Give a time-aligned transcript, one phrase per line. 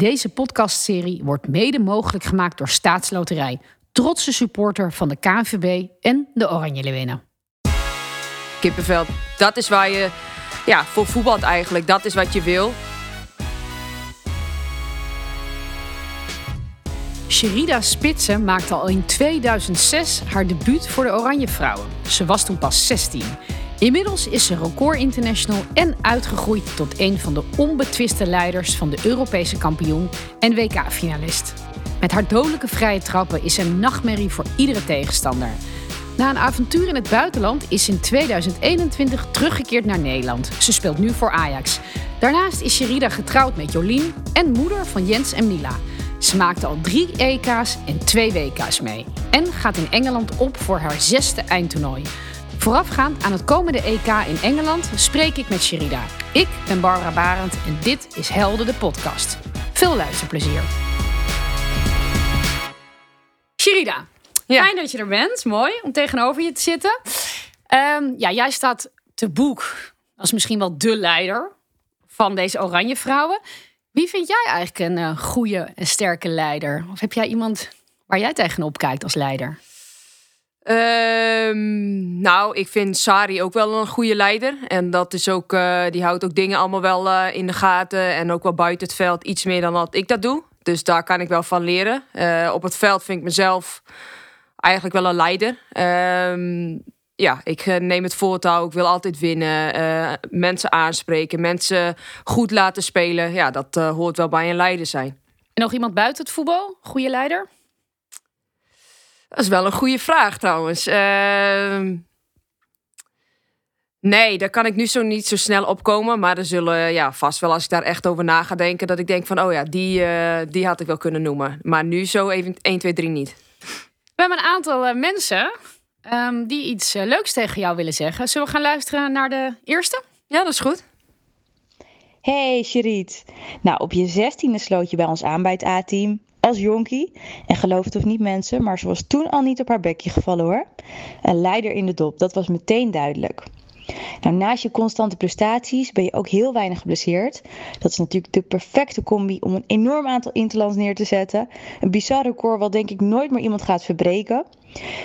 [0.00, 3.60] Deze podcastserie wordt mede mogelijk gemaakt door Staatsloterij,
[3.92, 7.22] trotse supporter van de KNVB en de Oranje Leeuwinnen.
[8.60, 9.04] Kippenvel,
[9.38, 10.10] dat is waar je
[10.66, 11.86] ja, voor voetbalt eigenlijk.
[11.86, 12.72] Dat is wat je wil.
[17.28, 21.88] Sherida Spitsen maakte al in 2006 haar debuut voor de Oranje Vrouwen.
[22.08, 23.22] Ze was toen pas 16.
[23.80, 28.98] Inmiddels is ze record international en uitgegroeid tot een van de onbetwiste leiders van de
[29.04, 30.08] Europese kampioen
[30.38, 31.54] en WK-finalist.
[32.00, 35.50] Met haar dodelijke vrije trappen is ze een nachtmerrie voor iedere tegenstander.
[36.16, 40.50] Na een avontuur in het buitenland is ze in 2021 teruggekeerd naar Nederland.
[40.58, 41.80] Ze speelt nu voor Ajax.
[42.18, 45.76] Daarnaast is Sherida getrouwd met Jolien en moeder van Jens en Mila.
[46.18, 49.04] Ze maakte al drie EK's en twee WK's mee.
[49.30, 52.02] En gaat in Engeland op voor haar zesde eindtoernooi.
[52.60, 56.04] Voorafgaand aan het komende EK in Engeland spreek ik met Sherida.
[56.32, 59.38] Ik ben Barbara Barend en dit is Helden de podcast.
[59.72, 60.62] Veel luisterplezier.
[63.62, 64.06] Sherida,
[64.46, 64.62] Ja.
[64.62, 65.44] fijn dat je er bent.
[65.44, 67.00] Mooi om tegenover je te zitten.
[67.66, 69.74] Ehm, ja, jij staat te boek
[70.16, 71.52] als misschien wel de leider
[72.06, 73.40] van deze Oranje Vrouwen.
[73.90, 76.84] Wie vind jij eigenlijk een eh, goede en sterke leider?
[76.92, 77.68] Of heb jij iemand
[78.06, 79.58] waar jij tegenop kijkt als leider?
[80.70, 84.58] Ehm, nou, ik vind Sari ook wel een goede leider.
[84.68, 88.14] En dat is ook, eh, die houdt ook dingen allemaal wel eh, in de gaten.
[88.14, 90.42] En ook wel buiten het veld iets meer dan dat ik dat doe.
[90.62, 92.02] Dus daar kan ik wel van leren.
[92.12, 93.82] Eh, op het veld vind ik mezelf
[94.56, 95.58] eigenlijk wel een leider.
[95.70, 96.78] Ehm,
[97.14, 98.66] ja, ik neem het voortouw.
[98.66, 100.18] Ik wil altijd winnen.
[100.30, 101.40] mensen aanspreken.
[101.40, 103.32] Mensen goed laten spelen.
[103.32, 105.18] Ja, dat hoort wel bij een leider zijn.
[105.54, 106.76] En nog iemand buiten het voetbal?
[106.80, 107.48] Goede leider?
[109.30, 110.86] Dat is wel een goede vraag trouwens.
[110.86, 111.96] Ehm,
[114.00, 116.18] nee, daar kan ik nu zo niet zo snel opkomen.
[116.18, 118.98] Maar er zullen ja, vast wel, als ik daar echt over na ga denken, dat
[118.98, 121.58] ik denk van, oh ja, die, eh, die had ik wel kunnen noemen.
[121.62, 123.36] Maar nu zo even 1, 2, 3 niet.
[124.14, 125.52] We hebben een aantal eh, mensen
[126.00, 128.28] ehm, die iets eh, leuks tegen jou willen zeggen.
[128.28, 130.02] Zullen we gaan luisteren naar de eerste?
[130.26, 130.84] Ja, dat is goed.
[132.20, 133.24] Hey Sherit.
[133.60, 136.20] Nou, op je zestiende sloot je bij ons aan bij het A-team.
[136.40, 137.12] Als jonkie.
[137.46, 140.10] En geloof het of niet mensen, maar ze was toen al niet op haar bekje
[140.10, 140.66] gevallen hoor.
[141.22, 143.42] Een leider in de dop, dat was meteen duidelijk.
[144.20, 147.42] Nou, naast je constante prestaties ben je ook heel weinig geblesseerd.
[147.78, 151.48] Dat is natuurlijk de perfecte combi om een enorm aantal interlands neer te zetten.
[151.80, 154.46] Een bizar record wat denk ik nooit meer iemand gaat verbreken.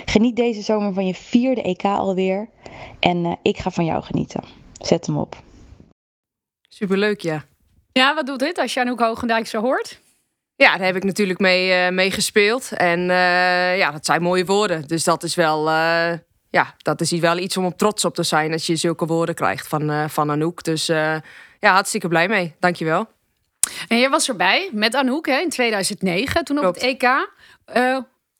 [0.04, 2.48] Geniet deze zomer van je vierde EK alweer.
[3.00, 4.42] En eh, ik ga van jou genieten.
[4.80, 5.36] Zet hem op.
[6.68, 7.44] Superleuk, ja.
[7.92, 10.00] Ja, wat doet dit als je Anouk Hoogendijk zo hoort?
[10.56, 12.72] Ja, daar heb ik natuurlijk mee, mee gespeeld.
[12.72, 14.86] En eh, ja, dat zijn mooie woorden.
[14.86, 16.12] Dus dat is wel, eh,
[16.50, 19.34] ja, dat is wel iets om op trots op te zijn als je zulke woorden
[19.34, 20.62] krijgt van, van Anouk.
[20.64, 21.22] Dus ja,
[21.60, 22.54] hartstikke blij mee.
[22.58, 23.06] Dankjewel.
[23.88, 26.82] En jij was erbij met Anouk hè, in 2009, toen op Klopt.
[26.82, 27.28] het EK.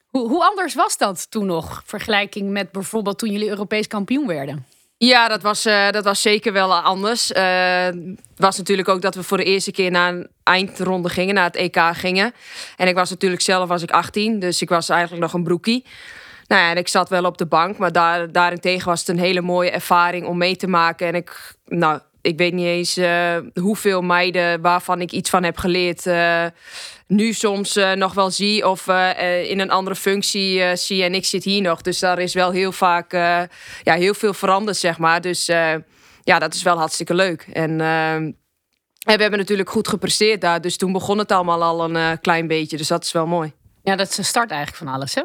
[0.07, 1.81] Hoe, hoe anders was dat toen nog?
[1.85, 4.65] Vergelijking met bijvoorbeeld toen jullie Europees kampioen werden.
[4.97, 7.31] Ja, dat was, eh, dat was zeker wel anders.
[7.31, 11.35] Eh, Het was natuurlijk ook dat we voor de eerste keer naar een eindronde gingen,
[11.35, 12.33] naar het EK gingen.
[12.75, 15.85] En ik was natuurlijk zelf was ik 18, dus ik was eigenlijk nog een broekie.
[16.47, 19.19] Nou ja, en ik zat wel op de bank, maar daar, daarentegen was het een
[19.19, 21.07] hele mooie ervaring om mee te maken.
[21.07, 25.57] En ik, nou, ik weet niet eens eh, hoeveel meiden waarvan ik iets van heb
[25.57, 26.05] geleerd.
[26.05, 26.45] eh,
[27.07, 28.87] nu soms eh, nog wel zie of
[29.43, 31.03] in een andere functie zie.
[31.03, 31.81] En ik zit hier nog.
[31.81, 33.11] Dus daar is wel heel vaak
[33.83, 35.21] ja, heel veel veranderd, zeg maar.
[35.21, 35.49] Dus
[36.27, 37.47] ja, dat is wel hartstikke leuk.
[37.53, 38.35] En eh, en
[39.15, 40.61] we hebben natuurlijk goed gepresteerd daar.
[40.61, 42.77] Dus toen begon het allemaal al een klein beetje.
[42.77, 43.53] Dus dat is wel mooi.
[43.83, 45.21] Ja, dat is de start eigenlijk van alles, hè?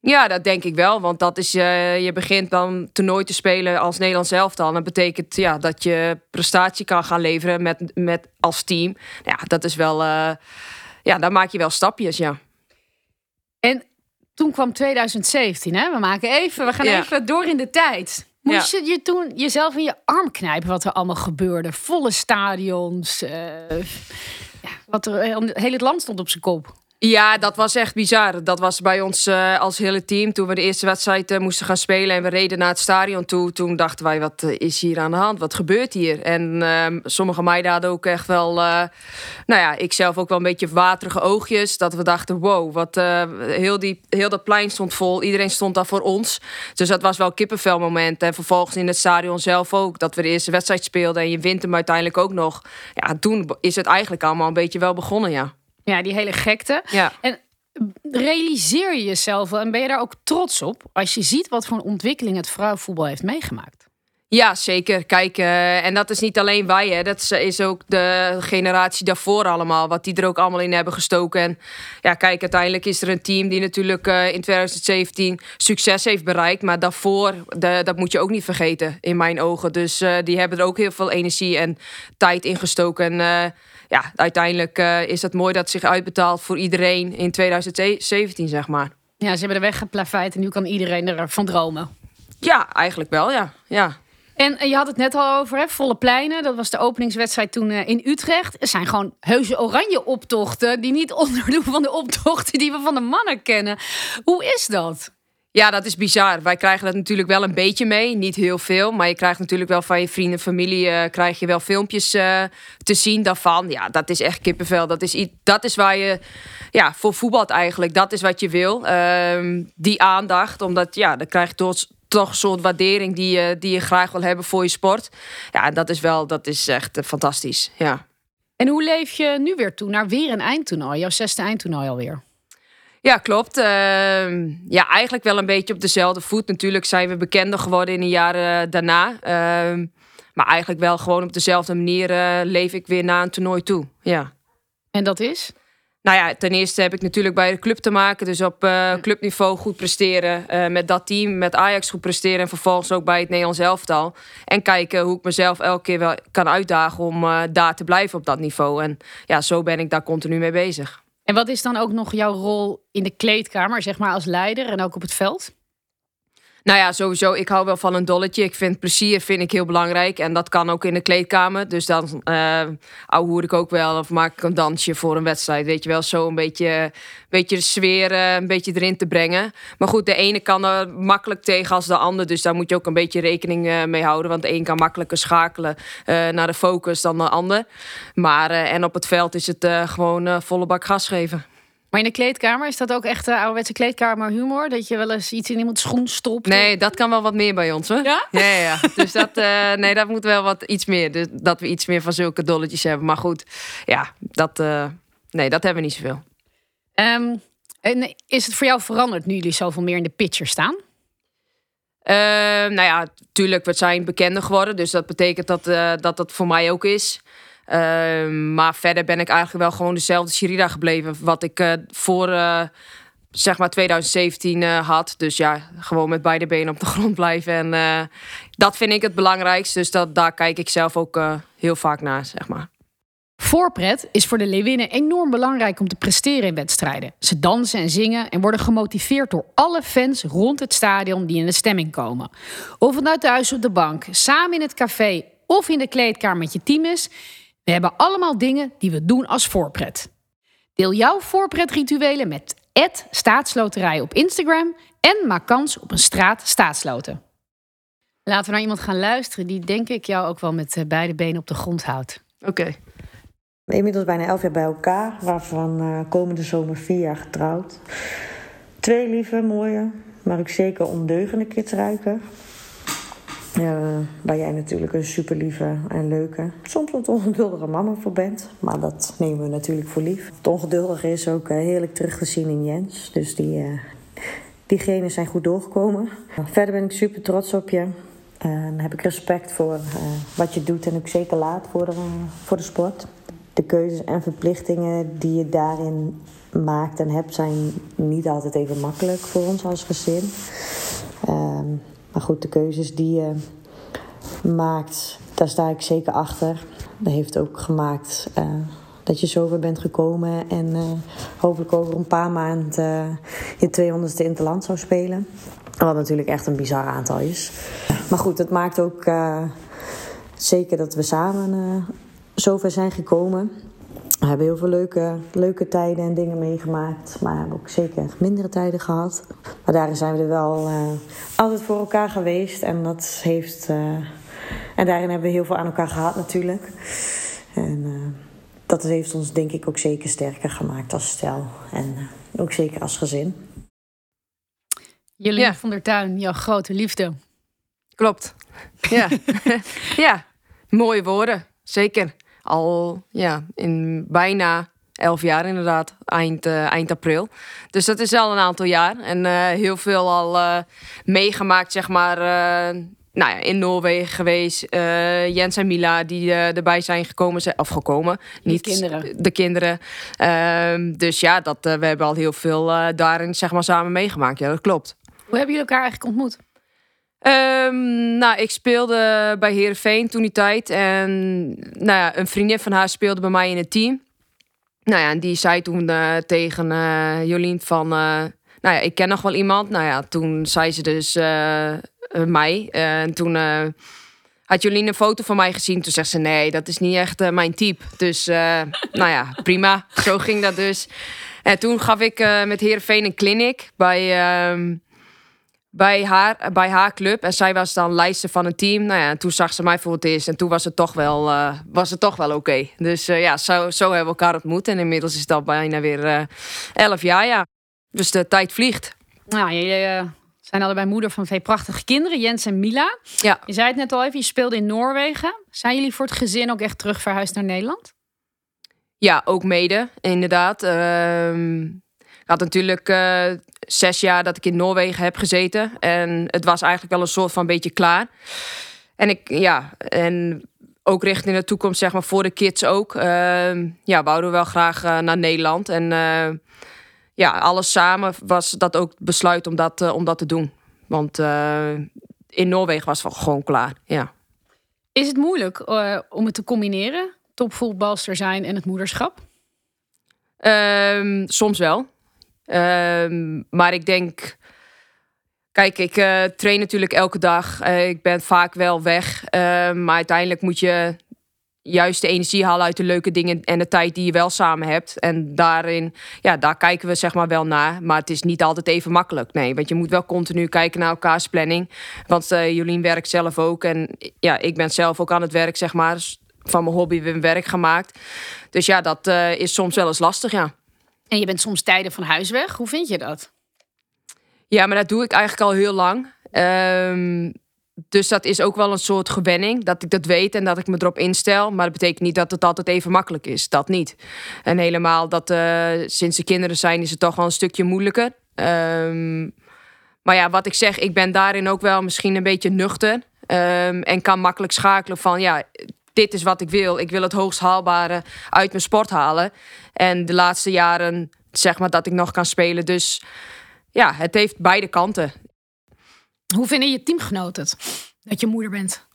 [0.00, 1.00] Ja, dat denk ik wel.
[1.00, 4.68] Want dat is, eh, je begint dan toernooi te spelen als Nederlands elftal.
[4.68, 8.96] En dat betekent ja, dat je prestatie kan gaan leveren met, met, als team.
[9.24, 10.02] Ja, dat is wel...
[10.02, 10.30] eh,
[11.02, 12.38] ja, daar maak je wel stapjes, ja.
[13.60, 13.82] En
[14.34, 15.90] toen kwam 2017, hè?
[15.92, 16.98] We maken even, we gaan Ja.
[17.00, 18.26] even door in de tijd.
[18.42, 21.72] Moest je je toen jezelf in je arm knijpen wat er allemaal gebeurde?
[21.72, 23.30] Volle stadions, eh,
[24.62, 25.22] ja, wat er,
[25.52, 26.72] heel het land stond op zijn kop.
[27.00, 28.44] Ja, dat was echt bizar.
[28.44, 30.32] Dat was bij ons eh, als hele team.
[30.32, 33.24] Toen we de eerste wedstrijd eh, moesten gaan spelen en we reden naar het stadion
[33.24, 33.52] toe.
[33.52, 35.38] Toen dachten wij, wat eh, is hier aan de hand?
[35.38, 36.22] Wat gebeurt hier?
[36.22, 38.54] En ehm, sommige meiden hadden ook echt wel...
[38.54, 38.90] nou
[39.46, 41.78] ja, ik zelf ook wel een beetje waterige oogjes.
[41.78, 42.94] Dat we dachten, wow, wat,
[43.40, 45.22] heel, die, heel dat plein stond vol.
[45.22, 46.40] Iedereen stond daar voor ons.
[46.74, 48.22] Dus dat was wel een kippenvel moment.
[48.22, 49.98] En vervolgens in het stadion zelf ook.
[49.98, 52.62] Dat we de eerste wedstrijd speelden en je wint hem uiteindelijk ook nog.
[52.94, 55.57] Ja, toen is het eigenlijk allemaal een beetje wel begonnen, ja.
[55.88, 56.82] Ja, die hele gekte.
[56.90, 57.12] Ja.
[57.20, 57.38] En
[58.10, 61.66] realiseer je jezelf wel en ben je daar ook trots op als je ziet wat
[61.66, 63.77] voor een ontwikkeling het vrouwenvoetbal heeft meegemaakt?
[64.30, 65.04] Ja, zeker.
[65.04, 67.02] Kijk, uh, en dat is niet alleen wij, hè.
[67.02, 71.40] dat is ook de generatie daarvoor allemaal, wat die er ook allemaal in hebben gestoken.
[71.40, 71.58] En
[72.00, 76.62] ja, kijk, uiteindelijk is er een team die natuurlijk uh, in 2017 succes heeft bereikt,
[76.62, 79.72] maar daarvoor, de, dat moet je ook niet vergeten, in mijn ogen.
[79.72, 81.78] Dus uh, die hebben er ook heel veel energie en
[82.16, 83.20] tijd in gestoken.
[83.20, 83.54] En
[83.88, 88.90] ja, uiteindelijk is het mooi dat het zich uitbetaalt voor iedereen in 2017, zeg maar.
[89.16, 91.96] Ja, ze hebben de weg geplaveid en nu kan iedereen ervan dromen.
[92.38, 93.52] Ja, eigenlijk wel, ja.
[93.66, 93.96] ja.
[94.38, 96.42] En je had het net al over, hè, volle pleinen.
[96.42, 98.56] Dat was de openingswedstrijd toen uh, in Utrecht.
[98.60, 100.80] Er zijn gewoon heuse oranje optochten...
[100.80, 103.78] die niet onderdoen van de optochten die we van de mannen kennen.
[104.24, 105.10] Hoe is dat?
[105.50, 106.42] Ja, dat is bizar.
[106.42, 108.16] Wij krijgen dat natuurlijk wel een beetje mee.
[108.16, 108.92] Niet heel veel.
[108.92, 110.86] Maar je krijgt natuurlijk wel van je vrienden en familie...
[110.86, 113.70] Uh, krijg je wel filmpjes te zien daarvan.
[113.70, 114.86] Ja, dat is echt kippenvel.
[114.86, 116.20] Dat is, dat is waar je
[116.70, 117.94] ja, voor voetbalt eigenlijk.
[117.94, 118.86] Dat is wat je wil.
[118.86, 120.62] Uh, die aandacht.
[120.62, 124.22] Omdat ja, dan krijg je toch een soort waardering die je, die je graag wil
[124.22, 125.08] hebben voor je sport.
[125.50, 127.70] Ja, dat is wel, dat is echt eh, fantastisch.
[127.76, 128.06] Ja.
[128.56, 132.22] En hoe leef je nu weer toe naar weer een eindtoernooi, jouw zesde eindtoernooi alweer?
[133.00, 133.58] Ja, klopt.
[133.58, 133.64] Uh,
[134.68, 136.48] ja, eigenlijk wel een beetje op dezelfde voet.
[136.48, 139.10] Natuurlijk zijn we bekender geworden in de jaren daarna.
[139.12, 139.86] Uh,
[140.34, 143.86] maar eigenlijk wel gewoon op dezelfde manier uh, leef ik weer naar een toernooi toe.
[144.02, 144.32] Ja.
[144.90, 145.52] En dat is?
[146.02, 148.26] Nou ja, ten eerste heb ik natuurlijk bij de club te maken.
[148.26, 150.44] Dus op uh, clubniveau goed presteren.
[150.50, 152.40] Uh, met dat team, met Ajax goed presteren.
[152.40, 154.14] En vervolgens ook bij het Nederlands elftal.
[154.44, 158.18] En kijken hoe ik mezelf elke keer wel kan uitdagen om uh, daar te blijven
[158.18, 158.82] op dat niveau.
[158.82, 158.96] En
[159.26, 161.02] ja, zo ben ik daar continu mee bezig.
[161.24, 164.66] En wat is dan ook nog jouw rol in de kleedkamer, zeg maar als leider
[164.66, 165.56] en ook op het veld?
[166.68, 167.32] Nou ja, sowieso.
[167.32, 168.42] Ik hou wel van een dolletje.
[168.42, 170.18] Ik vind plezier vind ik heel belangrijk.
[170.18, 171.68] En dat kan ook in de kleedkamer.
[171.68, 172.62] Dus dan uh,
[173.06, 173.98] hoer ik ook wel.
[173.98, 175.66] Of maak ik een dansje voor een wedstrijd.
[175.66, 176.92] Weet je wel, zo een beetje,
[177.28, 179.52] beetje de sfeer uh, een beetje erin te brengen.
[179.78, 182.26] Maar goed, de ene kan er makkelijk tegen als de ander.
[182.26, 184.30] Dus daar moet je ook een beetje rekening uh, mee houden.
[184.30, 185.76] Want de een kan makkelijker schakelen
[186.06, 187.64] naar de focus dan de ander.
[188.14, 191.44] Maar en op het veld is het gewoon volle bak gas geven.
[191.90, 194.68] Maar in de kleedkamer is dat ook echt uh, ouderwetse kleedkamerhumor?
[194.68, 196.46] Dat je wel eens iets in iemands schoen stopt?
[196.46, 198.02] Nee, dat kan wel wat meer bij ons hoor.
[198.02, 198.26] Ja?
[198.30, 198.78] Ja, ja.
[198.94, 201.12] Dus dat, uh, nee, dat moet wel wat iets meer.
[201.12, 203.06] Dus dat we iets meer van zulke dolletjes hebben.
[203.06, 203.44] Maar goed,
[203.84, 204.86] ja, dat, uh,
[205.30, 206.22] nee, dat hebben we niet zoveel.
[206.94, 207.42] Um,
[207.80, 210.76] en is het voor jou veranderd nu jullie zoveel meer in de pitcher staan?
[212.02, 214.76] Uh, nou ja, tuurlijk, we zijn bekender geworden.
[214.76, 215.64] Dus dat betekent dat
[216.02, 217.20] dat, dat voor mij ook is.
[217.72, 221.16] Uh, maar verder ben ik eigenlijk wel gewoon dezelfde Sherida gebleven.
[221.20, 222.62] Wat ik uh, voor uh,
[223.30, 225.14] zeg maar 2017 had.
[225.16, 227.74] Dus ja, gewoon met beide benen op de grond blijven.
[227.74, 228.10] En
[228.50, 229.78] dat vind ik het belangrijkste.
[229.78, 231.20] Dus dat, daar kijk ik zelf ook
[231.56, 232.68] heel vaak naar, zeg maar.
[233.42, 237.14] Voorpret is voor de Leeuwinnen enorm belangrijk om te presteren in wedstrijden.
[237.18, 241.46] Ze dansen en zingen en worden gemotiveerd door alle fans rond het stadion die in
[241.46, 242.30] de stemming komen.
[242.78, 246.36] Of het nou thuis op de bank, samen in het café of in de kleedkamer
[246.36, 247.10] met je team is,
[247.68, 250.10] we hebben allemaal dingen die we doen als voorpret.
[250.74, 252.54] Deel jouw voorpretrituelen met
[253.10, 257.22] Staatsloterij op Instagram en maak kans op een straat staatsloten.
[258.22, 261.14] Laten we naar iemand gaan luisteren die denk ik jou ook wel met eh, beide
[261.14, 262.24] benen op de grond houdt.
[262.40, 262.50] Oké.
[262.50, 262.76] Okay.
[263.64, 267.80] Inmiddels bijna elf jaar bij elkaar, waarvan uh, komende zomer vier jaar getrouwd.
[268.80, 269.90] Twee lieve, mooie,
[270.22, 272.22] maar ook zeker ondeugende kids ruiken.
[274.22, 278.50] Waar jij natuurlijk een super lieve en leuke, soms wat ongeduldige mama voor bent.
[278.60, 280.30] Maar dat nemen we natuurlijk voor lief.
[280.36, 283.12] Het ongeduldige is ook uh, heerlijk terug te zien in Jens.
[283.12, 283.78] Dus die, uh,
[284.66, 286.08] diegenen zijn goed doorgekomen.
[286.44, 287.86] Verder ben ik super trots op je.
[288.38, 289.80] En heb ik respect voor
[290.36, 291.92] wat je doet en ook zeker laat voor de,
[292.44, 293.06] voor de sport.
[293.52, 299.18] De keuzes en verplichtingen die je daarin maakt en hebt zijn niet altijd even makkelijk
[299.18, 300.30] voor ons als gezin.
[301.26, 301.66] Ehm,
[302.12, 303.32] maar goed, de keuzes die je
[304.54, 306.64] maakt, daar sta ik zeker achter.
[306.98, 308.44] Dat heeft ook gemaakt uh,
[309.02, 310.82] dat je zover bent gekomen en uh,
[311.36, 313.16] hopelijk over een paar maanden uh,
[313.58, 315.26] je 200ste in het land zou spelen.
[315.78, 317.52] Wat natuurlijk echt een bizar aantal is.
[318.10, 319.04] Maar goed, het maakt ook
[320.36, 321.86] zeker dat we samen
[322.34, 323.50] zover zijn gekomen.
[324.18, 327.20] We hebben heel veel leuke, leuke tijden en dingen meegemaakt.
[327.20, 329.26] Maar hebben ook zeker mindere tijden gehad.
[329.64, 330.90] Maar daarin zijn we er wel uh,
[331.36, 332.62] altijd voor elkaar geweest.
[332.62, 333.68] En dat heeft.
[333.68, 333.76] Uh,
[334.76, 336.72] en daarin hebben we heel veel aan elkaar gehad natuurlijk.
[337.54, 338.06] En uh,
[338.66, 341.46] dat heeft ons denk ik ook zeker sterker gemaakt als stel.
[341.72, 343.34] En ook zeker als gezin.
[345.16, 345.54] Jullie ja.
[345.54, 347.12] van der Tuin, jouw grote liefde.
[347.94, 348.34] Klopt.
[348.80, 349.08] Ja.
[349.96, 350.26] ja,
[350.68, 351.46] mooie woorden.
[351.62, 352.14] Zeker
[352.48, 357.28] al ja, in bijna elf jaar inderdaad, eind, uh, eind april.
[357.70, 359.00] Dus dat is al een aantal jaar.
[359.00, 360.58] En uh, heel veel al uh,
[361.04, 362.16] meegemaakt, zeg maar,
[363.12, 364.66] nou ja, in Noorwegen geweest.
[365.34, 368.18] Jens en Mila die erbij zijn gekomen, of gekomen.
[368.42, 369.22] Niet de kinderen.
[369.22, 369.78] De kinderen.
[370.16, 374.38] Ehm, dus ja, dat, we hebben al heel veel daarin zeg maar, samen meegemaakt.
[374.38, 374.96] Ja, dat klopt.
[375.04, 376.38] Hoe hebben jullie elkaar eigenlijk ontmoet?
[377.22, 380.70] Um, nou, ik speelde bij Heerenveen toen die tijd.
[380.70, 384.02] En nou ja, een vriendin van haar speelde bij mij in het team.
[384.82, 387.86] Nou ja, en die zei toen uh, tegen uh, Jolien van...
[387.86, 388.24] Uh,
[388.60, 389.70] nou ja, ik ken nog wel iemand.
[389.70, 391.14] Nou ja, toen zei ze dus
[392.26, 392.68] mij.
[392.70, 393.36] en toen
[394.44, 395.82] had Jolien een foto van mij gezien.
[395.82, 397.84] Toen zegt ze, nee, dat is niet echt mijn type.
[397.96, 398.26] Dus
[399.00, 399.86] nou ja, prima.
[399.94, 400.88] Zo ging dat dus.
[401.42, 404.18] En toen gaf ik met Heerenveen een clinic bij...
[404.18, 404.74] Ehm,
[405.78, 407.22] bij haar, bij haar club.
[407.22, 408.82] En zij was dan lijster van een team.
[408.82, 410.28] Nou ja, en toen zag ze mij voor het eerst.
[410.28, 412.68] En toen was het toch wel, uh, was het toch wel oké.
[412.76, 414.68] Dus uh, ja, zo, zo hebben we elkaar ontmoet.
[414.68, 416.22] En inmiddels is dat bijna weer uh,
[416.72, 417.46] elf jaar, ja.
[417.90, 418.96] Dus de tijd vliegt.
[419.26, 420.06] Nou, je
[420.40, 422.98] zijn allebei moeder van twee prachtige kinderen, Jens en Mila.
[423.16, 423.40] Ja.
[423.46, 425.34] Je zei het net al even, je speelde in Noorwegen.
[425.50, 427.92] Zijn jullie voor het gezin ook echt terug verhuisd naar Nederland?
[428.98, 430.62] Ja, ook mede, inderdaad.
[430.62, 431.66] Ehm,
[432.28, 432.94] had natuurlijk
[433.60, 435.72] zes jaar dat ik in Noorwegen heb gezeten.
[435.80, 438.06] En het was eigenlijk wel een soort van beetje klaar.
[438.96, 440.42] En ik, ja, en
[440.82, 442.94] ook richting de toekomst, zeg maar, voor de kids ook.
[442.94, 445.68] Uh, ja, wouden we wel graag uh, naar Nederland.
[445.68, 446.28] En uh,
[447.14, 450.52] ja, alles samen was dat ook besluit om dat, om dat te doen.
[450.86, 451.18] Want
[452.28, 454.12] in Noorwegen was het gewoon klaar, ja.
[454.92, 455.70] Is het moeilijk
[456.08, 457.14] om het te combineren?
[457.34, 459.18] Topvoetbalster zijn en het moederschap?
[460.36, 461.86] Ehm, soms wel.
[462.48, 464.36] Ehm, maar ik denk.
[465.52, 467.62] Kijk, ik uh, train natuurlijk elke dag.
[467.62, 469.24] Uh, ik ben vaak wel weg.
[469.24, 469.40] Uh,
[469.72, 470.96] maar uiteindelijk moet je
[471.62, 474.68] juist de energie halen uit de leuke dingen en de tijd die je wel samen
[474.68, 474.98] hebt.
[474.98, 477.82] En daarin, ja, daar kijken we zeg maar wel naar.
[477.82, 479.32] Maar het is niet altijd even makkelijk.
[479.32, 481.70] Nee, want je moet wel continu kijken naar elkaars planning.
[482.06, 483.64] Want uh, Jolien werkt zelf ook.
[483.64, 485.96] En ja, ik ben zelf ook aan het werk, zeg maar.
[486.38, 487.98] Van mijn hobby weer werk gemaakt.
[488.50, 489.06] Dus ja, dat
[489.38, 490.54] is soms wel eens lastig, ja.
[491.08, 492.56] En je bent soms tijden van huis weg.
[492.56, 493.32] Hoe vind je dat?
[494.48, 496.12] Ja, maar dat doe ik eigenlijk al heel lang.
[496.32, 497.32] Um,
[497.88, 499.64] dus dat is ook wel een soort gewenning.
[499.64, 501.50] Dat ik dat weet en dat ik me erop instel.
[501.50, 503.48] Maar dat betekent niet dat het altijd even makkelijk is.
[503.48, 503.96] Dat niet.
[504.42, 508.12] En helemaal dat uh, sinds de kinderen zijn, is het toch wel een stukje moeilijker.
[508.34, 509.34] Um,
[510.02, 512.92] maar ja, wat ik zeg, ik ben daarin ook wel misschien een beetje nuchter.
[512.94, 515.42] Um, en kan makkelijk schakelen van ja,
[515.98, 516.78] dit is wat ik wil.
[516.78, 519.32] Ik wil het hoogst haalbare uit mijn sport halen.
[519.72, 522.64] En de laatste jaren zeg maar dat ik nog kan spelen.
[522.64, 523.02] Dus
[523.70, 525.12] ja, het heeft beide kanten.
[526.34, 527.56] Hoe vinden je teamgenoten het
[528.02, 528.86] dat je moeder bent?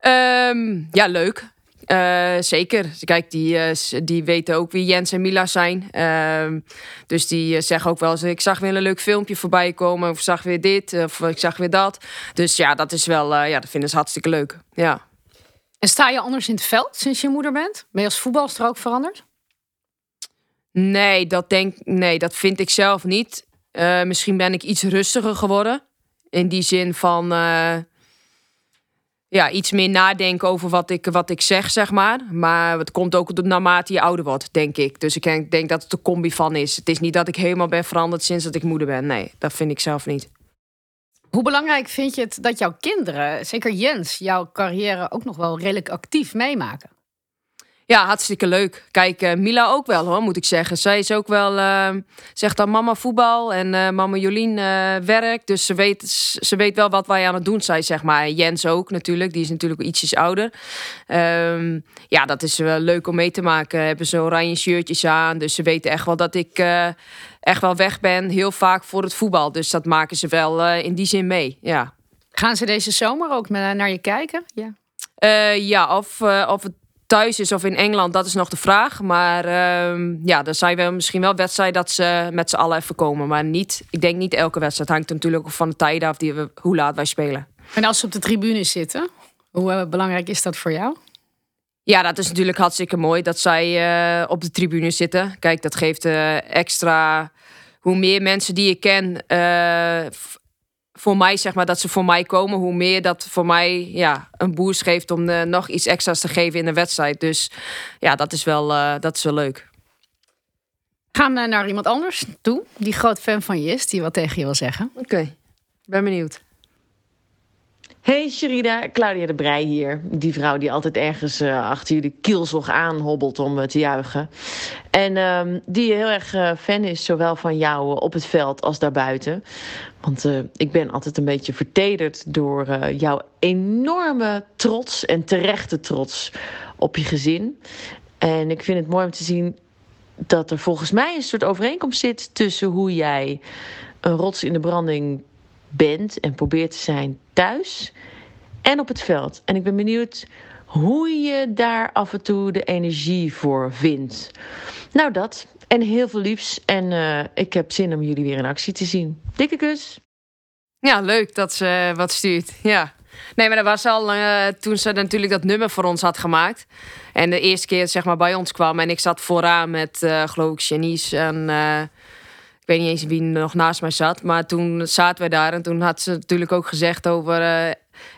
[0.00, 1.52] Um, ja, leuk.
[1.86, 2.86] Uh, zeker.
[3.04, 5.88] Kijk, die, uh, die weten ook wie Jens en Mila zijn.
[5.92, 6.60] Uh,
[7.06, 10.10] dus die uh, zeggen ook wel eens: ik zag weer een leuk filmpje voorbij komen,
[10.10, 12.04] of zag weer dit, of ik zag weer dat.
[12.32, 14.58] Dus ja, dat is wel, ja, dat vinden ze hartstikke leuk.
[14.72, 15.12] Ja.
[15.84, 17.86] En sta je anders in het veld sinds je moeder bent?
[17.90, 19.24] Ben je als voetbalster ook veranderd?
[20.72, 23.46] Nee, dat, denk, nee, dat vind ik zelf niet.
[23.72, 25.82] Uh, misschien ben ik iets rustiger geworden.
[26.30, 27.76] In die zin van uh,
[29.28, 32.20] ja, iets meer nadenken over wat ik, wat ik zeg, zeg maar.
[32.30, 35.00] Maar het komt ook naarmate je ouder wordt, denk ik.
[35.00, 36.76] Dus ik denk dat het een combi van is.
[36.76, 39.06] Het is niet dat ik helemaal ben veranderd sinds dat ik moeder ben.
[39.06, 40.28] Nee, dat vind ik zelf niet.
[41.34, 45.58] Hoe belangrijk vind je het dat jouw kinderen, zeker Jens, jouw carrière ook nog wel
[45.58, 46.90] redelijk actief meemaken?
[47.86, 48.84] Ja, hartstikke leuk.
[48.90, 50.78] Kijk, uh, Mila ook wel hoor, moet ik zeggen.
[50.78, 51.90] Zij is ook wel, uh,
[52.32, 54.54] zegt dan mama voetbal en uh, mama Jolien
[55.04, 55.46] werk.
[55.46, 56.02] Dus ze weet,
[56.40, 58.28] ze weet wel wat wij aan het doen zijn, zeg maar.
[58.28, 60.52] Jens ook natuurlijk, die is natuurlijk ietsjes ouder.
[61.08, 63.80] Um, ja, dat is wel leuk om mee te maken.
[63.80, 66.64] Hebben ze oranje shirtjes aan, dus ze weten echt wel dat ik
[67.44, 68.28] echt wel weg ben.
[68.28, 71.94] Heel vaak voor het voetbal, dus dat maken ze wel in die zin mee, ja.
[72.30, 74.44] Gaan ze deze zomer ook naar je kijken?
[74.54, 74.72] Ja.
[75.50, 76.72] ja, of, of het
[77.06, 79.00] thuis is of in Engeland, dat is nog de vraag.
[79.00, 82.94] Maar uh, ja, dan zijn we misschien wel wedstrijd dat ze met z'n allen even
[82.94, 83.28] komen.
[83.28, 84.90] Maar niet, ik denk niet elke wedstrijd.
[84.90, 87.46] Hangt natuurlijk ook van de tijd af die we, hoe laat wij spelen.
[87.74, 89.08] En als ze op de tribune zitten,
[89.50, 90.96] hoe belangrijk is dat voor jou?
[91.86, 93.66] Ja, dat is natuurlijk hartstikke mooi dat zij
[94.20, 95.38] uh, op de tribune zitten.
[95.38, 97.32] Kijk, dat geeft uh, extra.
[97.80, 99.24] Hoe meer mensen die je ken
[100.92, 104.28] voor mij, zeg maar, dat ze voor mij komen, hoe meer dat voor mij ja,
[104.36, 107.20] een boost geeft om nog iets extra's te geven in de wedstrijd.
[107.20, 107.50] Dus
[107.98, 108.68] ja, dat is wel,
[109.00, 109.68] dat is wel leuk.
[111.12, 114.38] Gaan we naar iemand anders toe, die groot fan van je is, die wat tegen
[114.38, 114.90] je wil zeggen.
[114.94, 115.34] Oké, okay.
[115.84, 116.43] ben benieuwd.
[118.04, 120.00] Hey Sherida, Claudia de Brij hier.
[120.04, 124.30] Die vrouw die altijd ergens uh, achter jullie kielzog aanhobbelt om uh, te juichen.
[124.90, 128.78] En uh, die heel erg uh, fan is, zowel van jou op het veld als
[128.78, 129.44] daarbuiten.
[130.00, 130.24] Want
[130.56, 136.32] ik ben altijd een beetje vertederd door jouw enorme trots en terechte trots
[136.76, 137.60] op je gezin.
[138.18, 139.58] En ik vind het mooi om te zien
[140.16, 143.40] dat er volgens mij een soort overeenkomst zit tussen hoe jij
[144.00, 145.22] een rots in de branding
[145.76, 147.92] bent en probeert te zijn thuis
[148.62, 149.42] en op het veld.
[149.44, 150.26] En ik ben benieuwd
[150.64, 154.30] hoe je daar af en toe de energie voor vindt.
[154.92, 155.46] Nou, dat.
[155.68, 156.60] En heel veel liefs.
[156.64, 159.20] En uh, ik heb zin om jullie weer in actie te zien.
[159.36, 159.98] Dikke kus.
[160.78, 162.52] Ja, leuk dat ze wat stuurt.
[162.62, 162.94] Ja.
[163.34, 166.66] Nee, maar dat was al uh, toen ze natuurlijk dat nummer voor ons had gemaakt.
[167.12, 168.80] En de eerste keer zeg maar bij ons kwam.
[168.80, 171.48] En ik zat vooraan met, uh, geloof ik, Janice en
[172.64, 174.22] ik weet niet eens wie nog naast mij zat.
[174.22, 177.40] Maar toen zaten we daar en toen had ze natuurlijk ook gezegd over.
[177.40, 177.66] Uh,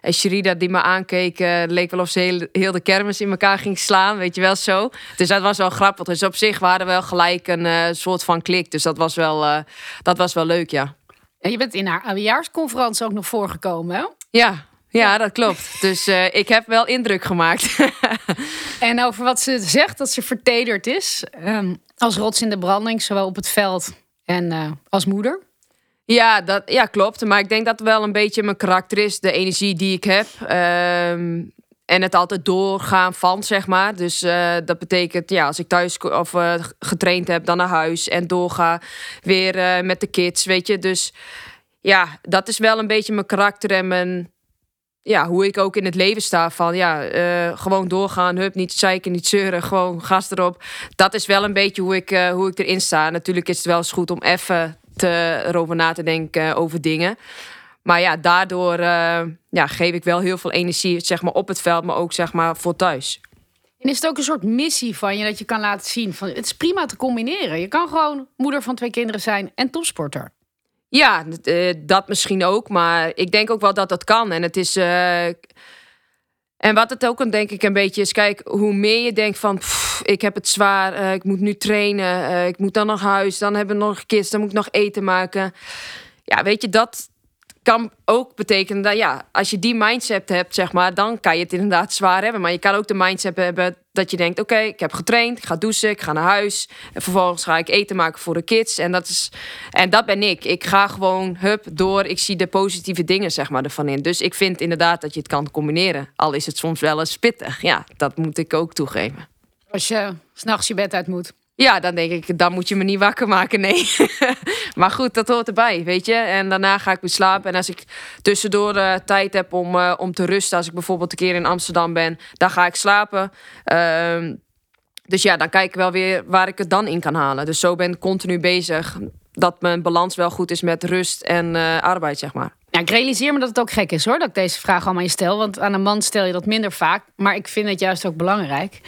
[0.00, 3.30] en Sherida die me aankeek, uh, leek wel of ze heel, heel, de kermis in
[3.30, 4.90] elkaar ging slaan, weet je wel zo.
[5.16, 6.06] Dus dat was wel grappig.
[6.06, 8.70] Dus op zich waren we wel gelijk een uh, soort van klik.
[8.70, 9.64] Dus dat was wel,
[10.02, 10.94] dat was wel leuk, ja.
[11.40, 14.04] En je bent in haar oudejaarsconferentie ook nog voorgekomen, hè?
[14.30, 15.80] Ja, ja, dat klopt.
[15.80, 17.76] Dus uh, ik heb wel indruk gemaakt.
[18.80, 21.24] en over wat ze zegt, dat ze vertederd is.
[21.44, 23.92] Um, als rots in de branding, zowel op het veld
[24.26, 25.42] en uh, als moeder?
[26.04, 27.25] Ja, dat, ja, klopt.
[27.25, 29.21] Maar ik denk dat wel een beetje mijn karakter is.
[29.21, 30.26] De energie die ik heb.
[30.40, 31.54] Um,
[31.85, 33.97] en het altijd doorgaan van, zeg maar.
[33.97, 38.09] Dus uh, dat betekent, ja, als ik thuis of uh, getraind heb, dan naar huis.
[38.09, 38.80] En doorga
[39.23, 40.78] weer met de kids, weet je.
[40.78, 41.12] Dus
[41.80, 44.30] ja, dat is wel een beetje mijn karakter en mijn
[45.08, 46.50] ja, hoe ik ook in het leven sta.
[46.50, 50.62] Van ja, uh, gewoon doorgaan, hup, niet zeiken, niet zeuren, gewoon gas erop.
[50.96, 53.10] Dat is wel een beetje hoe ik, uh, hoe ik erin sta.
[53.10, 57.16] Natuurlijk is het wel eens goed om even te, erover na te denken over dingen.
[57.82, 58.80] Maar ja, daardoor
[59.50, 62.32] ja, geef ik wel heel veel energie zeg maar, op het veld, maar ook zeg
[62.32, 63.20] maar, voor thuis.
[63.78, 66.28] En is het ook een soort missie van je dat je kan laten zien van
[66.28, 67.60] het is prima te combineren.
[67.60, 70.34] Je kan gewoon moeder van twee kinderen zijn en topsporter.
[70.96, 72.68] Ja, eh, dat misschien ook.
[72.68, 74.32] Maar ik denk ook wel dat dat kan.
[74.32, 74.76] En het is.
[74.76, 75.26] Uh,
[76.56, 79.60] en wat het ook denk ik een beetje is, kijk, hoe meer je denkt van,
[80.02, 83.54] ik heb het zwaar, uh, ik moet nu trainen, ik moet dan naar huis, dan
[83.54, 85.52] hebben we nog kids, dan moet ik nog eten maken.
[86.24, 87.08] Ja, weet je, dat,
[87.66, 91.42] kan ook betekenen dat ja, als je die mindset hebt, zeg maar, dan kan je
[91.42, 92.40] het inderdaad zwaar hebben.
[92.40, 95.46] Maar je kan ook de mindset hebben dat je denkt: oké, ik heb getraind, ik
[95.46, 96.68] ga douchen, ik ga naar huis.
[96.92, 98.78] En vervolgens ga ik eten maken voor de kids.
[98.78, 99.30] En dat, is,
[99.70, 100.44] en dat ben ik.
[100.44, 102.04] Ik ga gewoon hup door.
[102.04, 104.02] Ik zie de positieve dingen zeg maar, ervan in.
[104.02, 106.08] Dus ik vind inderdaad dat je het kan combineren.
[106.16, 107.62] Al is het soms wel eens pittig.
[107.62, 109.28] Ja, dat moet ik ook toegeven.
[109.70, 111.32] Als je s'nachts je bed uit moet.
[111.56, 113.90] Ja, dan denk ik, dan moet je me niet wakker maken, nee.
[114.80, 116.14] maar goed, dat hoort erbij, weet je.
[116.14, 117.50] En daarna ga ik weer slapen.
[117.50, 117.84] En als ik
[118.23, 120.56] tussendoor uh, tijd heb om, uh, om te rusten...
[120.56, 123.32] als ik bijvoorbeeld een keer in Amsterdam ben, dan ga ik slapen.
[123.73, 124.32] Uh,
[125.04, 127.47] dus ja, dan kijk ik wel weer waar ik het dan in kan halen.
[127.47, 128.99] Dus zo ben ik continu bezig
[129.32, 132.54] dat mijn balans wel goed is met rust en uh, arbeid, zeg maar.
[132.71, 135.02] Ja, ik realiseer me dat het ook gek is hoor, dat ik deze vraag allemaal
[135.02, 135.38] je stel.
[135.38, 137.04] Want aan een man stel je dat minder vaak.
[137.16, 138.80] Maar ik vind het juist ook belangrijk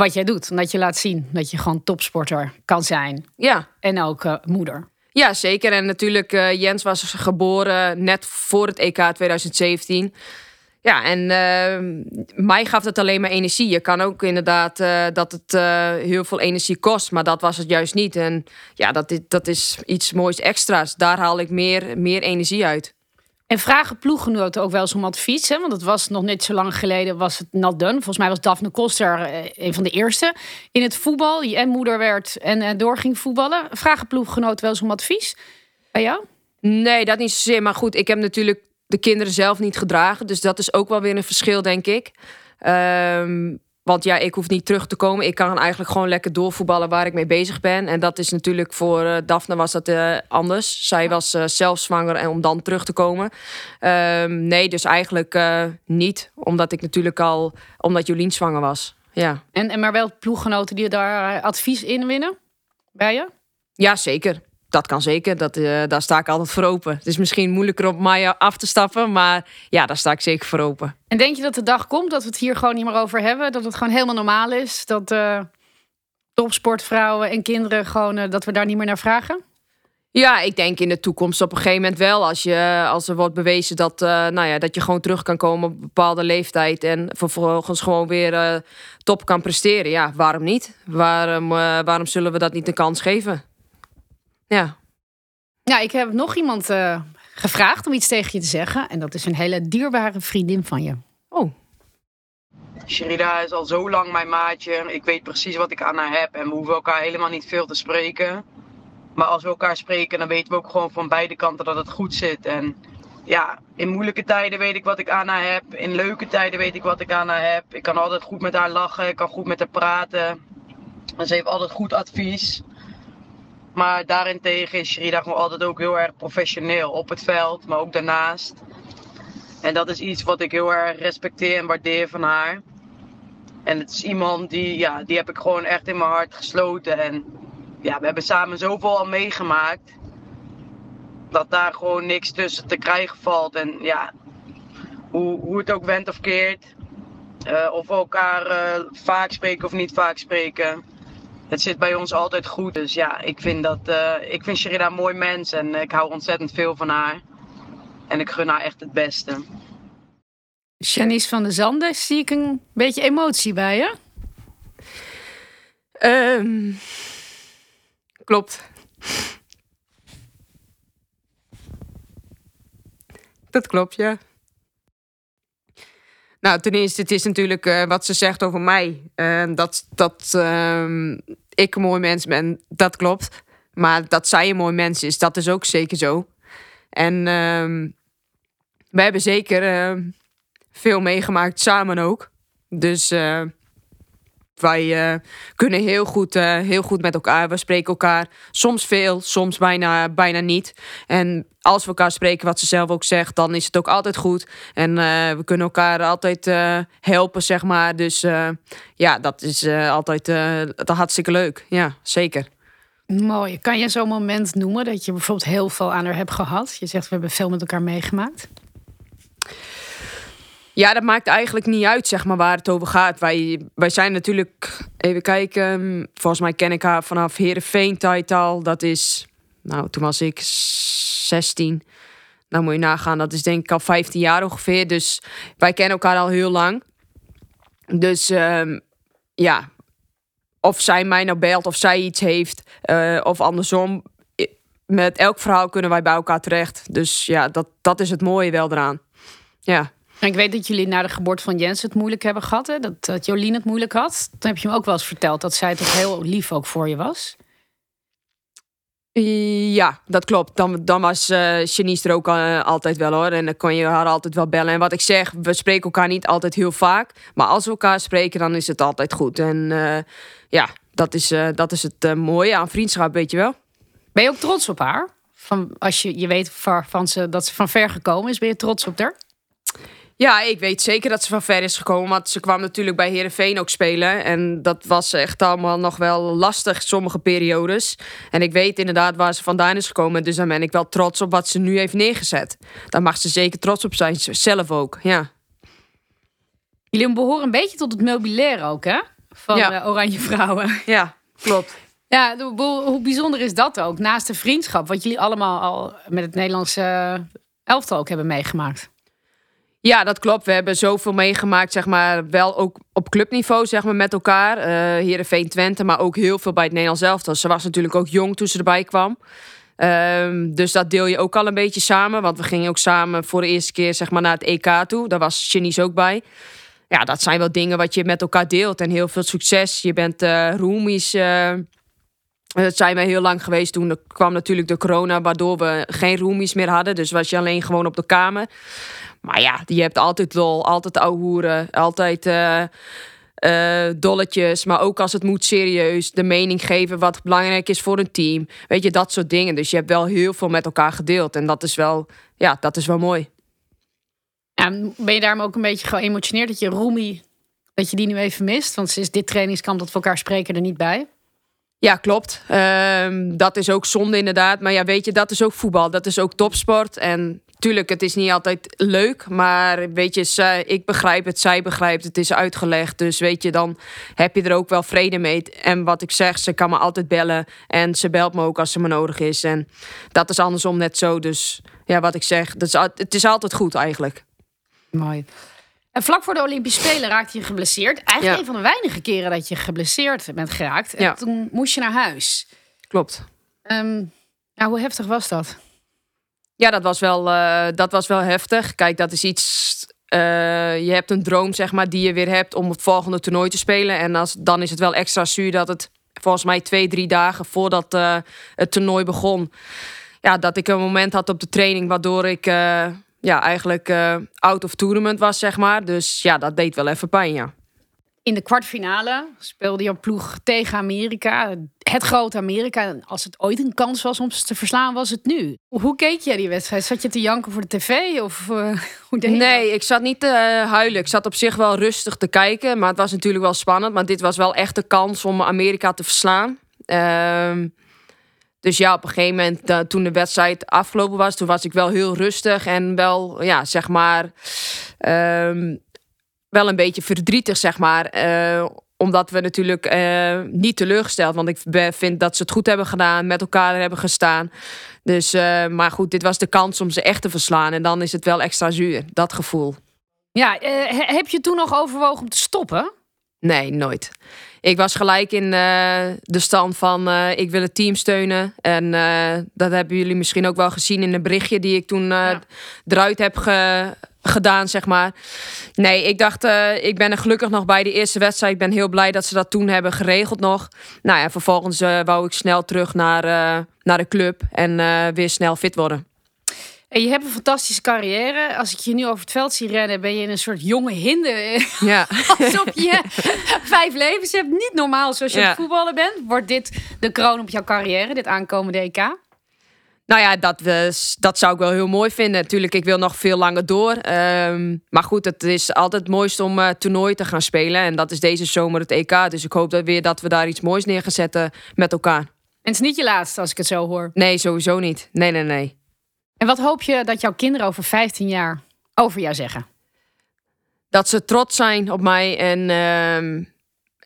[0.00, 0.56] wat jij doet.
[0.56, 3.24] Dat je laat zien dat je gewoon topsporter kan zijn.
[3.36, 3.68] Ja.
[3.80, 4.88] En ook uh, moeder.
[5.12, 5.72] Ja, zeker.
[5.72, 10.14] En natuurlijk, uh, Jens was geboren net voor het EK 2017.
[10.82, 13.68] Ja, en uh, mij gaf het alleen maar energie.
[13.68, 17.56] Je kan ook inderdaad uh, dat het uh, heel veel energie kost, maar dat was
[17.56, 18.16] het juist niet.
[18.16, 20.94] En ja, dat, is, dat is iets moois extra's.
[20.94, 22.94] Daar haal ik meer, meer energie uit.
[23.50, 25.48] En vragen ploeggenoten ook wel eens om advies.
[25.48, 25.58] Hè?
[25.60, 27.92] Want het was nog niet zo lang geleden was het not done.
[27.92, 30.34] Volgens mij was Daphne Koster eh, een van de eerste
[30.72, 31.40] in het voetbal.
[31.40, 33.68] Die en moeder werd en uh, door ging voetballen.
[33.70, 35.36] Vragen ploeggenoten wel eens om advies
[35.92, 36.24] bij jou?
[36.60, 37.62] Nee, dat niet zozeer.
[37.62, 40.26] Maar goed, ik heb natuurlijk de kinderen zelf niet gedragen.
[40.26, 42.10] Dus dat is ook wel weer een verschil, denk ik.
[42.66, 45.26] Um, want ja, ik hoef niet terug te komen.
[45.26, 47.88] Ik kan eigenlijk gewoon lekker doorvoetballen waar ik mee bezig ben.
[47.88, 50.88] En dat is natuurlijk voor uh, Daphne was dat uh, anders.
[50.88, 53.30] Zij was uh, zelf zwanger en om dan terug te komen.
[53.80, 55.38] Um, nee, dus eigenlijk
[55.84, 56.30] niet.
[56.34, 58.94] Omdat ik natuurlijk al, omdat Jolien zwanger was.
[59.12, 59.42] Ja.
[59.52, 62.38] En, en maar wel ploeggenoten die daar advies in winnen?
[62.92, 63.28] Bij je?
[63.74, 65.36] Ja, zeker dat kan zeker.
[65.36, 66.94] Dat, uh, daar sta ik altijd voor open.
[66.96, 70.46] Het is misschien moeilijker op Maya af te stappen, maar ja, daar sta ik zeker
[70.46, 70.96] voor open.
[71.08, 73.20] En denk je dat de dag komt dat we het hier gewoon niet meer over
[73.20, 73.52] hebben?
[73.52, 74.86] Dat het gewoon helemaal normaal is?
[74.86, 75.40] Dat uh,
[76.34, 79.40] topsportvrouwen en kinderen gewoon, uh, dat we daar niet meer naar vragen?
[80.10, 82.26] Ja, ik denk in de toekomst op een gegeven moment wel.
[82.26, 85.68] Als, je, als er wordt bewezen dat, nou ja, dat je gewoon terug kan komen
[85.68, 86.84] op een bepaalde leeftijd.
[86.84, 88.62] En vervolgens gewoon weer
[89.02, 89.90] top kan presteren.
[89.90, 90.76] Ja, waarom niet?
[90.86, 93.49] Waarom, waarom zullen we dat niet een kans geven?
[94.54, 94.76] Ja.
[95.62, 97.00] Ja, ik heb nog iemand uh,
[97.34, 98.88] gevraagd om iets tegen je te zeggen.
[98.88, 100.96] En dat is een hele dierbare vriendin van je.
[101.28, 101.52] Oh,
[102.86, 104.92] Sherida is al zo lang mijn maatje.
[104.92, 107.66] Ik weet precies wat ik aan haar heb en we hoeven elkaar helemaal niet veel
[107.66, 108.44] te spreken.
[109.14, 111.90] Maar als we elkaar spreken, dan weten we ook gewoon van beide kanten dat het
[111.90, 112.46] goed zit.
[112.46, 112.76] En
[113.24, 115.74] ja, in moeilijke tijden weet ik wat ik aan haar heb.
[115.74, 117.74] In leuke tijden weet ik wat ik aan haar heb.
[117.74, 120.44] Ik kan altijd goed met haar lachen, ik kan goed met haar praten.
[121.16, 122.62] En ze heeft altijd goed advies.
[123.74, 127.92] Maar daarentegen is Sherida gewoon altijd ook heel erg professioneel op het veld, maar ook
[127.92, 128.54] daarnaast.
[129.62, 132.62] En dat is iets wat ik heel erg respecteer en waardeer van haar.
[133.64, 136.98] En het is iemand die, ja, die heb ik gewoon echt in mijn hart gesloten.
[136.98, 137.24] En
[137.80, 139.92] ja, we hebben samen zoveel al meegemaakt.
[141.30, 143.54] Dat daar gewoon niks tussen te krijgen valt.
[143.54, 144.12] En ja,
[145.10, 146.74] hoe, hoe het ook went of keert.
[147.46, 150.84] eh, of we elkaar eh, vaak spreken of niet vaak spreken.
[151.50, 152.74] Het zit bij ons altijd goed.
[152.74, 155.52] Dus ja, ik vind, dat, eh, ik vind Sherida een mooi mens.
[155.52, 157.20] En ik hou ontzettend veel van haar.
[158.08, 159.44] En ik gun haar echt het beste.
[160.76, 163.94] Janice van der Zanden, zie ik een beetje emotie bij je?
[165.92, 166.72] Ehm,
[168.24, 168.68] klopt.
[173.50, 174.18] Dat klopt, ja.
[176.40, 179.10] Nou, ten eerste, het is natuurlijk eh, wat ze zegt over mij.
[179.14, 181.18] Eh, dat dat ehm,
[181.54, 183.42] ik een mooi mens ben, dat klopt.
[183.72, 186.26] Maar dat zij een mooi mens is, dat is ook zeker zo.
[186.90, 187.88] En ehm
[188.90, 190.02] we hebben zeker ehm,
[190.72, 192.30] veel meegemaakt, samen ook.
[192.68, 193.42] Dus eh,
[194.60, 195.18] wij eh,
[195.54, 197.48] kunnen heel goed, eh, heel goed met elkaar.
[197.48, 200.74] We spreken elkaar soms veel, soms bijna, bijna niet.
[201.06, 204.16] En als we elkaar spreken, wat ze zelf ook zegt, dan is het ook altijd
[204.16, 204.46] goed.
[204.74, 205.04] En eh,
[205.36, 206.50] we kunnen elkaar altijd
[207.00, 207.96] helpen, zeg maar.
[207.96, 208.20] Dus
[208.94, 210.24] ja, dat is altijd
[210.76, 211.64] dat hartstikke leuk.
[211.68, 212.48] Ja, zeker.
[213.06, 213.58] Mooi.
[213.58, 216.76] Kan je zo'n moment noemen dat je bijvoorbeeld heel veel aan haar hebt gehad?
[216.78, 218.48] Je zegt, we hebben veel met elkaar meegemaakt.
[220.80, 223.18] Ja, dat maakt eigenlijk niet uit, zeg maar, waar het over gaat.
[223.18, 228.62] Wij, wij zijn natuurlijk, even kijken, volgens mij ken ik haar vanaf Heerenveen tijd al.
[228.62, 229.26] Dat is,
[229.62, 231.82] nou, toen was ik 16.
[232.48, 234.86] Nou moet je nagaan, dat is denk ik al 15 jaar ongeveer.
[234.86, 235.22] Dus
[235.56, 236.82] wij kennen elkaar al heel lang.
[237.86, 238.78] Dus ehm,
[239.34, 239.68] ja,
[240.60, 244.02] of zij mij nou belt of zij iets heeft, eh, of andersom.
[244.86, 246.94] Met elk verhaal kunnen wij bij elkaar terecht.
[246.94, 249.00] Dus ja, dat, dat is het mooie wel eraan.
[249.60, 249.92] Ja.
[250.20, 252.66] En ik weet dat jullie na de geboorte van Jens het moeilijk hebben gehad.
[252.66, 252.78] Hè?
[252.78, 254.28] Dat, dat Jolien het moeilijk had.
[254.38, 256.88] Dan heb je me ook wel eens verteld dat zij toch heel lief ook voor
[256.88, 257.36] je was.
[259.72, 260.56] Ja, dat klopt.
[260.56, 261.26] Dan, dan was
[261.64, 263.30] Janice er ook eh, altijd wel hoor.
[263.30, 264.72] En dan kon je haar altijd wel bellen.
[264.72, 267.10] En wat ik zeg, we spreken elkaar niet altijd heel vaak.
[267.34, 269.38] Maar als we elkaar spreken, dan is het altijd goed.
[269.38, 270.02] En eh,
[270.48, 273.54] ja, dat is, dat is het mooie aan vriendschap, weet je wel.
[274.12, 275.08] Ben je ook trots op haar?
[275.34, 278.48] Van, als je, je weet van, van ze, dat ze van ver gekomen is, ben
[278.48, 279.16] je trots op haar?
[280.22, 282.08] Ja, ik weet zeker dat ze van ver is gekomen.
[282.10, 284.24] Want ze kwam natuurlijk bij Herenveen ook spelen.
[284.24, 287.96] En dat was echt allemaal nog wel lastig, sommige periodes.
[288.30, 290.24] En ik weet inderdaad waar ze vandaan is gekomen.
[290.24, 292.56] Dus dan ben ik wel trots op wat ze nu heeft neergezet.
[292.88, 294.98] Daar mag ze zeker trots op zijn, zelf ook.
[295.02, 295.30] Ja.
[296.90, 299.00] Jullie behoren een beetje tot het meubilair ook, hè?
[299.30, 299.72] Van Ja.
[299.72, 300.80] eh, Oranje Vrouwen.
[300.86, 301.76] Ja, klopt.
[302.08, 303.98] Ja, hoe bijzonder is dat ook?
[303.98, 307.26] Naast de vriendschap, wat jullie allemaal al met het Nederlandse
[307.64, 308.90] elftal ook hebben meegemaakt.
[309.80, 310.46] Ja, dat klopt.
[310.46, 314.58] We hebben zoveel meegemaakt, zeg maar, wel ook op clubniveau, zeg maar, met elkaar.
[314.58, 317.34] Eh Heerenveen Twente, maar ook heel veel bij het Nederlands elftal.
[317.34, 319.18] Ze was natuurlijk ook jong toen ze erbij kwam.
[319.76, 322.22] Ehm, dus dat deel je ook al een beetje samen.
[322.22, 325.08] Want we gingen ook samen voor de eerste keer zeg maar, naar het EK toe.
[325.08, 326.22] Daar was Janice ook bij.
[326.88, 328.80] Ja, dat zijn wel dingen wat je met elkaar deelt.
[328.80, 329.82] En heel veel succes.
[329.82, 331.14] Je bent eh roomies.
[331.14, 331.52] eh,
[332.54, 333.72] dat zijn wij heel lang geweest.
[333.72, 336.94] Toen kwam natuurlijk de corona, waardoor we geen roomies meer hadden.
[336.94, 338.46] Dus was je alleen gewoon op de kamer.
[339.20, 342.62] Maar ja, je hebt altijd lol, altijd ouwehoeren, altijd eh,
[343.34, 344.64] eh, dolletjes.
[344.64, 348.46] Maar ook als het moet serieus, de mening geven wat belangrijk is voor een team.
[348.68, 349.54] Weet je, dat soort dingen.
[349.54, 351.36] Dus je hebt wel heel veel met elkaar gedeeld.
[351.36, 353.28] En dat is wel, ja, dat is wel mooi.
[354.54, 357.22] Ja, ben je daarom ook een beetje geëmotioneerd dat je Roemie,
[357.74, 358.74] dat je die nu even mist?
[358.74, 361.06] Want is dit trainingskamp dat we elkaar spreken er niet bij.
[361.80, 362.42] Ja, klopt.
[362.48, 364.60] Ehm, dat is ook zonde inderdaad.
[364.60, 365.90] Maar ja, weet je, dat is ook voetbal.
[365.90, 366.96] Dat is ook topsport.
[366.96, 369.28] En tuurlijk, het is niet altijd leuk.
[369.28, 372.16] Maar weet je, ik begrijp het, zij begrijpt het.
[372.16, 372.98] Het is uitgelegd.
[372.98, 373.78] Dus weet je, dan
[374.14, 375.42] heb je er ook wel vrede mee.
[375.42, 377.44] En wat ik zeg, ze kan me altijd bellen.
[377.66, 379.44] En ze belt me ook als ze me nodig is.
[379.44, 379.68] En
[380.12, 381.18] dat is andersom net zo.
[381.18, 384.24] Dus ja, wat ik zeg, dat is, het is altijd goed eigenlijk.
[384.90, 385.24] Mooi.
[385.92, 388.02] En vlak voor de Olympische Spelen raakte je geblesseerd.
[388.02, 388.38] Eigenlijk Ja.
[388.38, 390.94] een van de weinige keren dat je geblesseerd bent geraakt.
[390.94, 391.14] En Ja.
[391.14, 392.46] toen moest je naar huis.
[392.88, 393.24] Klopt.
[394.54, 395.56] Nou, hoe heftig was dat?
[396.56, 398.74] Ja, dat was wel, uh, dat was wel heftig.
[398.74, 399.86] Kijk, dat is iets.
[400.14, 400.20] Uh,
[400.86, 403.58] je hebt een droom, zeg maar, die je weer hebt om het volgende toernooi te
[403.58, 403.98] spelen.
[403.98, 407.44] En als, dan is het wel extra zuur dat het volgens mij twee, drie dagen
[407.44, 408.16] voordat uh,
[408.54, 409.52] het toernooi begon.
[410.20, 412.46] Ja, dat ik een moment had op de training waardoor ik
[413.20, 413.92] ja, eigenlijk
[414.34, 415.84] out of tournament was, zeg maar.
[415.84, 417.54] Dus ja, dat deed wel even pijn, ja.
[418.22, 421.54] In de kwartfinale speelde je ploeg tegen Amerika.
[421.78, 422.96] Het grote Amerika.
[423.00, 425.56] Als het ooit een kans was om ze te verslaan, was het nu.
[425.68, 426.84] Hoe keek jij die wedstrijd?
[426.84, 428.20] Zat je te janken voor de tv?
[428.20, 431.00] Of, uh, hoe deed nee, ik zat niet te uh, huilen.
[431.00, 432.78] Ik zat op zich wel rustig te kijken.
[432.78, 433.94] Maar het was natuurlijk wel spannend.
[433.94, 436.58] Maar dit was wel echt de kans om Amerika te verslaan.
[436.86, 437.50] Uh,
[438.60, 441.72] dus ja, op een gegeven moment, uh, toen de wedstrijd afgelopen was, toen was ik
[441.72, 444.32] wel heel rustig en wel, ja, zeg maar.
[444.98, 445.76] Ehm,
[446.48, 448.14] wel een beetje verdrietig, zeg maar.
[448.16, 451.34] Uh, omdat we natuurlijk uh, niet teleurgesteld.
[451.34, 451.58] Want ik
[451.94, 454.50] vind dat ze het goed hebben gedaan, met elkaar hebben gestaan.
[455.02, 457.72] Dus, uh, maar goed, dit was de kans om ze echt te verslaan.
[457.72, 459.74] En dan is het wel extra zuur, dat gevoel.
[460.32, 460.56] Ja,
[460.90, 462.92] heb je toen nog overwogen om te stoppen?
[463.38, 464.10] Nee, nooit.
[464.60, 468.54] Ik was gelijk in de stand van ik wil het team steunen.
[468.60, 468.90] En
[469.54, 472.40] dat hebben jullie misschien ook wel gezien in een berichtje die ik toen ja.
[472.86, 473.88] eruit heb ge
[474.22, 475.14] gedaan, zeg maar.
[475.74, 478.52] Nee, ik dacht, uh, ik ben er gelukkig nog bij de eerste wedstrijd.
[478.52, 480.68] Ik ben heel blij dat ze dat toen hebben geregeld nog.
[481.02, 484.76] Nou ja, vervolgens uh, wou ik snel terug naar, uh, naar de club en
[485.14, 486.09] weer snel fit worden.
[486.90, 488.56] En je hebt een fantastische carrière.
[488.56, 490.92] Als ik je nu over het veld zie rennen, ben je in een soort jonge
[490.92, 491.66] hinde.
[491.80, 492.06] Ja.
[492.38, 493.00] Alsof je
[493.62, 494.48] vijf levens hebt.
[494.48, 495.54] Niet normaal zoals je ja.
[495.54, 496.12] voetballer bent.
[496.26, 498.96] Wordt dit de kroon op jouw carrière, dit aankomende EK?
[500.06, 500.62] Nou ja, dat,
[501.18, 502.42] dat zou ik wel heel mooi vinden.
[502.42, 503.90] Natuurlijk, ik wil nog veel langer door.
[503.90, 507.80] Um, maar goed, het is altijd het mooiste om uh, toernooi te gaan spelen.
[507.80, 509.30] En dat is deze zomer het EK.
[509.30, 512.20] Dus ik hoop dat weer dat we daar iets moois neer gaan zetten met elkaar.
[512.20, 512.26] En
[512.62, 514.10] het is niet je laatste, als ik het zo hoor.
[514.14, 515.08] Nee, sowieso niet.
[515.12, 515.79] Nee, nee, nee.
[516.40, 518.60] En wat hoop je dat jouw kinderen over 15 jaar
[518.94, 519.66] over jou zeggen?
[520.88, 522.68] Dat ze trots zijn op mij en...
[522.68, 523.46] Uh,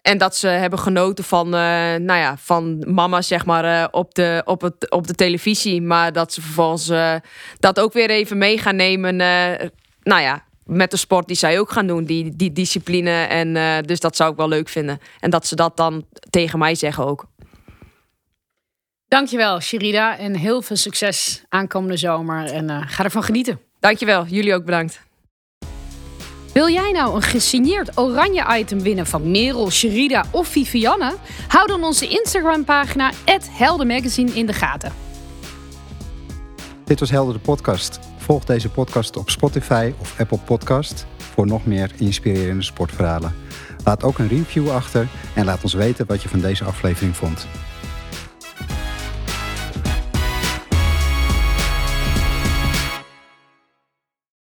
[0.02, 1.52] en dat ze hebben genoten van, uh,
[1.94, 5.82] nou ja, van mama, zeg maar, uh, op, de, op, het, op de televisie.
[5.82, 7.14] Maar dat ze vervolgens uh,
[7.58, 9.16] dat ook weer even mee gaan nemen.
[10.02, 13.10] nou ja, met de sport die zij ook gaan doen, die, die discipline.
[13.10, 15.00] En dus dat zou ik wel leuk vinden.
[15.20, 17.26] En dat ze dat dan tegen mij zeggen ook.
[19.14, 20.18] Dankjewel, Sherida.
[20.18, 22.44] En heel veel succes aankomende zomer.
[22.44, 23.60] En ga ervan genieten.
[23.80, 24.26] Dankjewel.
[24.26, 25.00] Jullie ook bedankt.
[26.52, 31.14] Wil jij nou een gesigneerd oranje item winnen van Merel, Sherida of Vivianne?
[31.48, 33.12] Hou dan onze Instagram-pagina
[33.50, 34.92] @heldenmagazine in de gaten.
[36.84, 37.98] Dit was Helder de podcast.
[38.16, 43.34] Volg deze podcast op Spotify of Apple Podcast voor nog meer inspirerende sportverhalen.
[43.84, 47.46] Laat ook een review achter en laat ons weten wat je van deze aflevering vond.